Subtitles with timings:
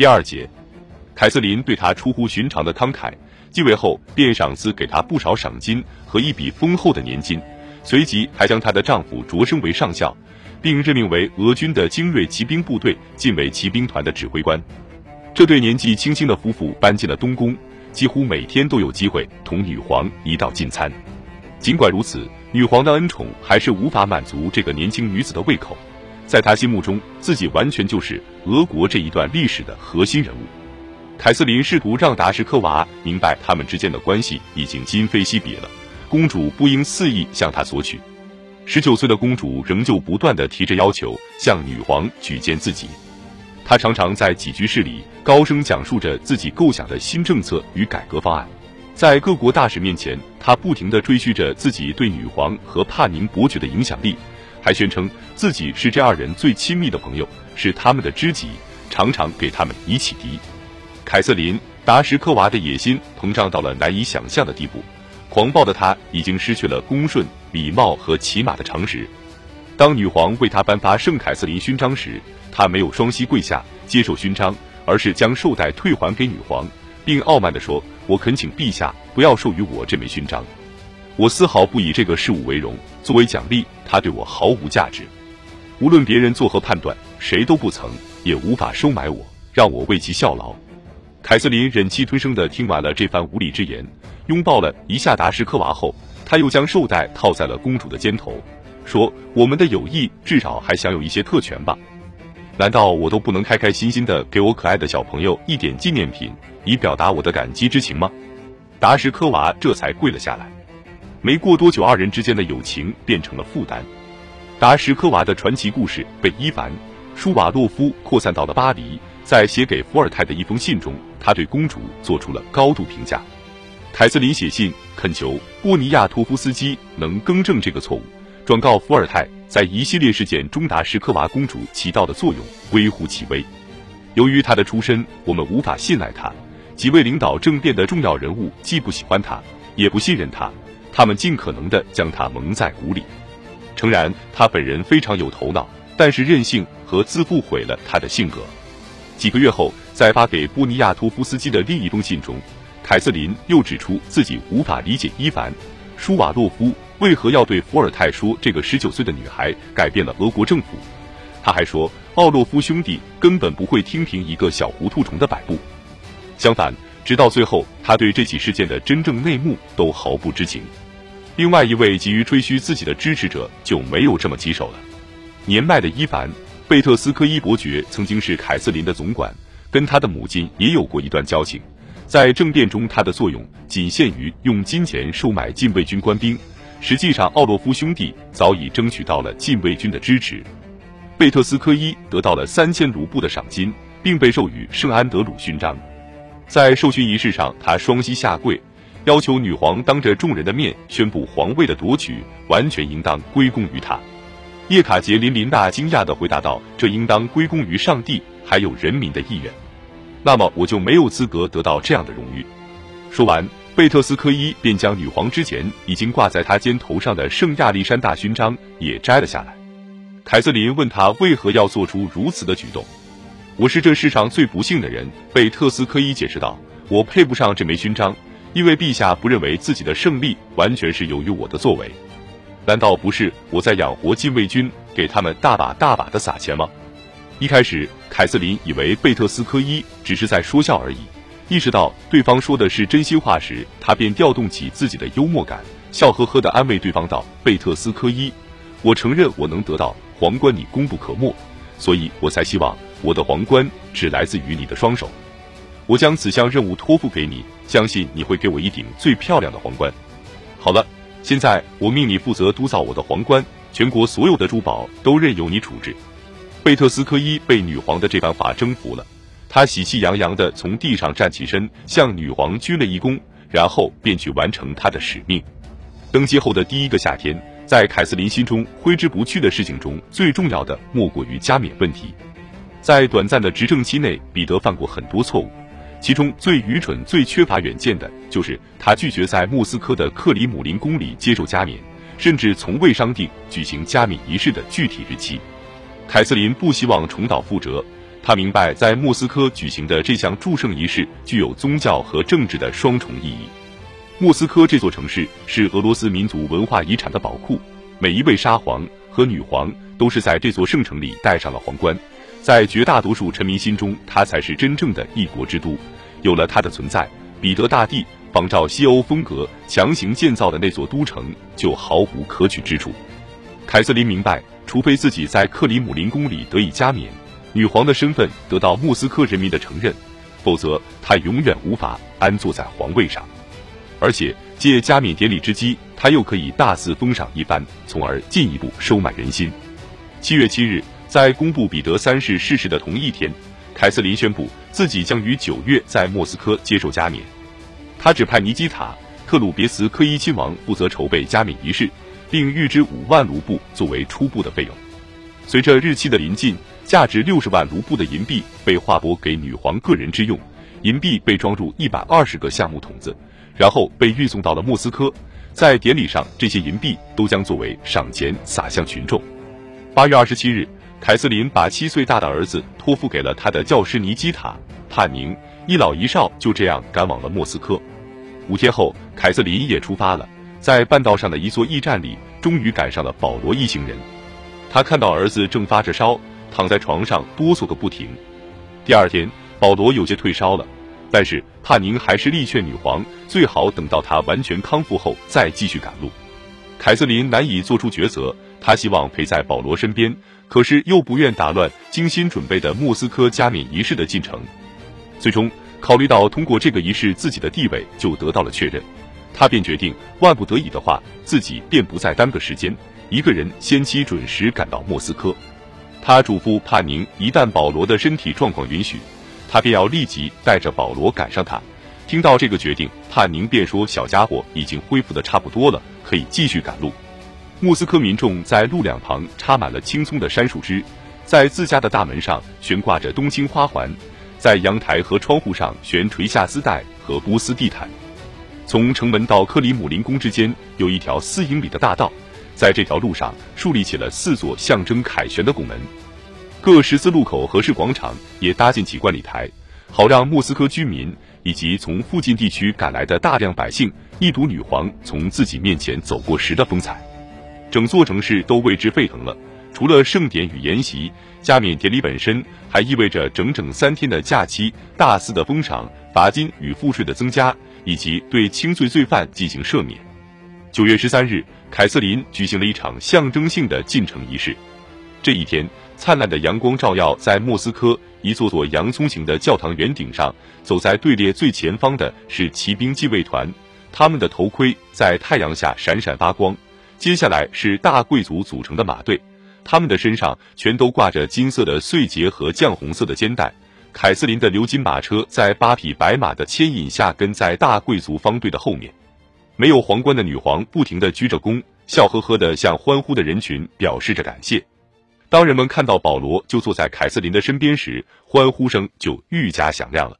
[0.00, 0.48] 第二节，
[1.14, 3.12] 凯瑟琳对他出乎寻常的慷慨，
[3.50, 7.38] 继位后便赏赐给他不少赏金和一笔丰厚的年金，
[7.84, 10.16] 随即还将她的丈夫擢升为上校，
[10.62, 14.58] 并任命为俄军的精锐骑兵部队近卫骑兵团的指挥官。
[15.34, 17.54] 这对年纪轻轻的夫妇搬进了东宫，
[17.92, 20.90] 几乎每天都有机会同女皇一道进餐。
[21.58, 25.76] 尽管如此，女皇的恩宠还是无法满足这个年轻女子的胃口。
[26.30, 30.38] 在他心目中，自己完全就是俄国这一段历史的核心人物。
[31.18, 35.68] 凯瑟琳试图让达什科娃明白，他们之间的关系已经今非昔比了。
[36.08, 37.98] 公主不应肆意向他索取。
[38.64, 42.86] 十九岁的公主仍旧不断的提着要求，向女皇举荐自己。
[43.64, 48.46] 她常常在起居室里高声讲述着自己构想的新政策与改革方案。
[48.94, 54.14] 在各国大使面前，她不停地吹嘘着自己对女皇和帕宁伯爵的影响力，
[54.62, 58.48] 还宣称自己是这二人最亲密的朋友，是他们的知己，
[58.90, 60.38] 常常给他们以启迪。
[61.04, 64.82] 凯瑟琳·达什科娃的野心膨胀到了难以想象的地步，
[65.28, 69.08] 狂暴的她已经失去了恭顺、礼貌和骑马的常识。
[69.76, 72.20] 当女皇为她颁发圣凯瑟琳勋章时，
[72.52, 76.66] 她没有双膝跪下接受勋章，而是将绶带退还给女皇。
[77.02, 80.44] 并傲慢地说：“我恳请陛下不要授予我这枚勋章，
[81.20, 82.74] 我丝毫不以这个事物为荣。
[83.02, 85.02] 作为奖励，它对我毫无价值。
[85.78, 87.90] 无论别人作何判断，谁都不曾
[88.24, 89.18] 也无法收买我，
[89.52, 90.56] 让我为其效劳。”
[91.22, 93.86] 凯瑟琳忍气吞声地听完了这番无理之言，
[94.28, 98.42] 拥抱了一下达什科娃后，他又将绶带套在了公主的肩头，
[98.86, 101.76] 说：“我们的友谊至少还享有一些特权吧。”
[102.56, 106.32] 难道我都不能开开心心的给我可爱的小朋友一点纪念品，
[106.64, 108.10] 以表达我的感激之情吗？
[108.78, 110.50] 达什科娃这才跪了下来。
[111.22, 113.84] 没过多久，二人之间的友情变成了负担。
[114.58, 116.70] 达什科娃的传奇故事被伊凡·
[117.14, 118.98] 舒瓦洛夫扩散到了巴黎。
[119.22, 123.22] 在写给伏尔泰的一封信中，他对公主做出了高度评价。
[123.92, 128.02] 凯瑟琳写信恳求波尼亚托夫斯基能更正这个错误，
[128.44, 129.28] 转告伏尔泰。
[129.46, 132.42] 在一系列事件中，达什科娃公主起到的作用
[132.72, 133.44] 微乎其微。
[134.14, 136.32] 由于她的出身，我们无法信赖她。
[136.74, 139.40] 几位领导政变的重要人物既不喜欢她，
[139.76, 140.50] 也不信任她，
[140.92, 143.02] 他们尽可能的将他蒙在鼓里。
[143.76, 148.42] 诚然，他本人非常有头脑，但是任性和自负毁了他的性格。
[149.16, 152.36] 几个月后，在发给布尼亚托夫斯基的另一封信中，
[152.82, 155.50] 凯瑟琳又指出自己无法理解伊凡·
[155.96, 156.72] 舒瓦洛夫。
[156.98, 160.76] 为何要对伏尔泰说这个十九岁的女孩改变了俄国政府？
[161.42, 165.58] 他还说奥洛夫兄弟根本不会听凭一个小糊涂虫的摆布。
[166.36, 166.74] 相反，
[167.04, 170.62] 直到最后，他对这起事件的真正内幕都毫不知情。
[171.36, 174.74] 另外一位急于吹嘘自己的支持者就没有这么棘手了。
[175.46, 176.28] 年迈的伊凡·
[176.68, 179.34] 贝特斯科伊伯爵曾经是凯瑟琳的总管，
[179.70, 181.60] 跟他的母亲也有过一段交情。
[182.06, 186.38] 在政变中，他的作用仅限于用金钱收买禁卫军官兵。
[186.80, 190.42] 实际上，奥洛夫兄弟早已争取到了禁卫军的支持。
[191.16, 193.72] 贝特斯科伊得到了三千卢布的赏金，
[194.02, 195.78] 并被授予圣安德鲁勋章。
[196.50, 198.60] 在授勋仪式上，他双膝下跪，
[199.04, 203.96] 要求女皇当着众人的面宣布皇位的夺取完全应当归功于他。
[204.66, 209.52] 叶卡捷琳琳娜惊讶地回答道：“这应当归功于上帝，还有人民的意愿。
[210.24, 212.44] 那么，我就没有资格得到这样的荣誉。”
[213.12, 213.48] 说完。
[213.76, 219.54] 贝特斯科伊便将女皇之前已经挂在他肩头上的圣亚历山大勋章也摘了下来。
[220.24, 222.84] 凯瑟琳问他为何要做出如此的举动。
[223.60, 226.58] 我是这世上最不幸的人，贝特斯科伊解释道。
[226.88, 228.16] 我配不上这枚勋章，
[228.54, 231.92] 因为陛下不认为自己的胜利完全是由于我的作为。
[232.64, 236.66] 难道不是我在养活禁卫军，给他们大把大把的撒钱吗？
[237.38, 240.96] 一开始，凯瑟琳以为贝特斯科伊只是在说笑而已。
[241.50, 245.60] 意识到对方说的是真心话时，他便调动起自己的幽默感，
[245.92, 248.32] 笑呵呵地安慰对方道：“贝特斯科伊，
[248.80, 251.36] 我承认我能得到皇冠，你功不可没，
[251.76, 255.10] 所以我才希望我的皇冠只来自于你的双手。
[255.86, 259.92] 我将此项任务托付给你，相信你会给我一顶最漂亮的皇冠。
[260.58, 260.86] 好了，
[261.22, 265.94] 现在我命你负责督造我的皇冠，全国所有的珠宝都任由你处置。”
[266.62, 269.04] 贝特斯科伊被女皇的这番话征服了。
[269.48, 275.42] 他喜气洋洋地从地上站起身，向女皇鞠了一躬，然后便去完成他的使命。
[276.12, 277.36] 登基后的第一个夏天，
[277.66, 282.14] 在凯瑟琳心中挥之不去的事情中，最重要的莫过于加冕问题。
[282.80, 285.50] 在短暂的执政期内，彼得犯过很多错误，
[286.00, 291.78] 其中最愚蠢、最缺乏远见的就是他拒绝在莫斯科的克里姆林宫里接受加冕，
[292.16, 295.40] 甚至从未商定举行加冕仪式的具体日期。
[296.08, 297.84] 凯瑟琳不希望重蹈覆辙。
[298.22, 303.46] 他明白，在莫斯科举行的这项祝圣仪式具有宗教和政治的双重意义。
[304.18, 307.58] 莫斯科这座城市是俄罗斯民族文化遗产的宝库，
[307.98, 311.96] 每一位沙皇和女皇都是在这座圣城里戴上了皇冠，
[312.42, 315.76] 在绝大多数臣民心中，它才是真正的一国之都。
[316.22, 317.08] 有了它的存在，
[317.40, 321.24] 彼得大帝仿照西欧风格强行建造的那座都城
[321.56, 322.92] 就毫无可取之处。
[323.66, 327.10] 凯瑟琳明白，除非自己在克里姆林宫里得以加冕。
[327.52, 329.94] 女皇的身份得到莫斯科人民的承认，
[330.42, 333.22] 否则她永远无法安坐在皇位上。
[333.98, 339.50] 而且借加冕典礼之机，她又可以大肆封赏一番，从而进一步收买人心。
[340.20, 343.28] 七月七日，在公布彼得三世逝世的同一天，
[343.74, 347.20] 凯瑟琳宣布自己将于九月在莫斯科接受加冕。
[347.98, 348.94] 他指派尼基塔·
[349.28, 351.90] 特鲁别茨科伊亲王负责筹备加冕仪式，
[352.30, 354.72] 并预支五万卢布作为初步的费用。
[355.48, 356.56] 随着日期的临近。
[356.82, 360.36] 价值六十万卢布的银币被划拨给女皇个人之用，
[360.82, 363.16] 银币被装入一百二十个橡木桶子，
[363.56, 365.08] 然后被运送到了莫斯科。
[365.52, 369.22] 在典礼上，这些银币都将作为赏钱撒向群众。
[369.94, 370.66] 八月二十七日，
[371.00, 374.48] 凯瑟琳把七岁大的儿子托付给了他的教师尼基塔·
[374.88, 375.34] 帕宁，
[375.66, 377.80] 一老一少就这样赶往了莫斯科。
[378.48, 380.28] 五天后，凯瑟琳也出发了，
[380.60, 383.96] 在半道上的一座驿站里，终于赶上了保罗一行人。
[384.70, 386.20] 他看到儿子正发着烧。
[386.52, 388.08] 躺在床上哆嗦个不停。
[388.84, 389.30] 第二天，
[389.60, 390.66] 保罗有些退烧了，
[391.08, 396.10] 但是帕宁还是力劝女皇最好等到他完全康复后再继续赶路。
[396.76, 400.14] 凯瑟琳难以做出抉择，他希望陪在保罗身边，
[400.48, 404.40] 可是又不愿打乱精心准备的莫斯科加冕仪式的进程。
[405.18, 408.82] 最终，考虑到通过这个仪式自己的地位就得到了确认，
[409.32, 412.76] 他便决定万不得已的话，自己便不再耽搁时间，
[413.08, 415.34] 一个人先期准时赶到莫斯科。
[416.02, 418.98] 他嘱咐帕宁，一旦保罗的身体状况允许，
[419.50, 421.60] 他便要立即带着保罗赶上他。
[422.06, 426.90] 听到这个决定，帕宁便说：“小家伙已经恢复的差不多了，可以继续赶路。”
[427.62, 430.82] 莫斯科民众在路两旁插满了青葱的杉树枝，
[431.26, 433.94] 在自家的大门上悬挂着冬青花环，
[434.38, 437.86] 在阳台和窗户上悬垂下丝带和波斯地毯。
[438.66, 442.10] 从城门到克里姆林宫之间有一条四英里的大道。
[442.54, 445.78] 在这条路上树立起了四座象征凯旋的拱门，
[446.62, 449.48] 各十字路口和市广场也搭建起观礼台，
[449.90, 457.09] 好让莫斯科居民以及从附近地区赶来的大量百姓一睹女皇从自己面前走过时的风采。
[457.70, 459.36] 整座城市都为之沸腾了。
[459.72, 469.98] 除了盛典与筵席，加冕典礼本身还意味着整整三天的假期、大肆的封赏、罚金与赋税的增加，以及对轻罪罪犯进行赦免。
[470.72, 471.44] 九月十三日。
[471.72, 474.56] 凯瑟琳举行了一场象征性的进城仪式。
[475.22, 475.64] 这一天，
[475.96, 480.34] 灿烂的阳光照耀在莫斯科一座座洋葱形的教堂圆顶上。
[480.64, 483.48] 走在队列最前方的是骑兵继卫团，
[483.92, 486.56] 他们的头盔在太阳下闪闪发光。
[487.00, 489.18] 接下来是大贵族组成的马队，
[489.64, 493.50] 他们的身上全都挂着金色的穗结和绛红色的肩带。
[493.90, 498.92] 凯瑟琳的鎏金马车在八匹白马的牵引下跟在大贵族方队的后面。
[499.56, 504.62] 没有皇冠的女皇不停地鞠着躬，笑呵呵地向欢呼的人群表示着感谢。
[505.30, 510.18] 当人们看到保罗就坐在凯瑟琳的身边时，欢呼声就愈加响亮了。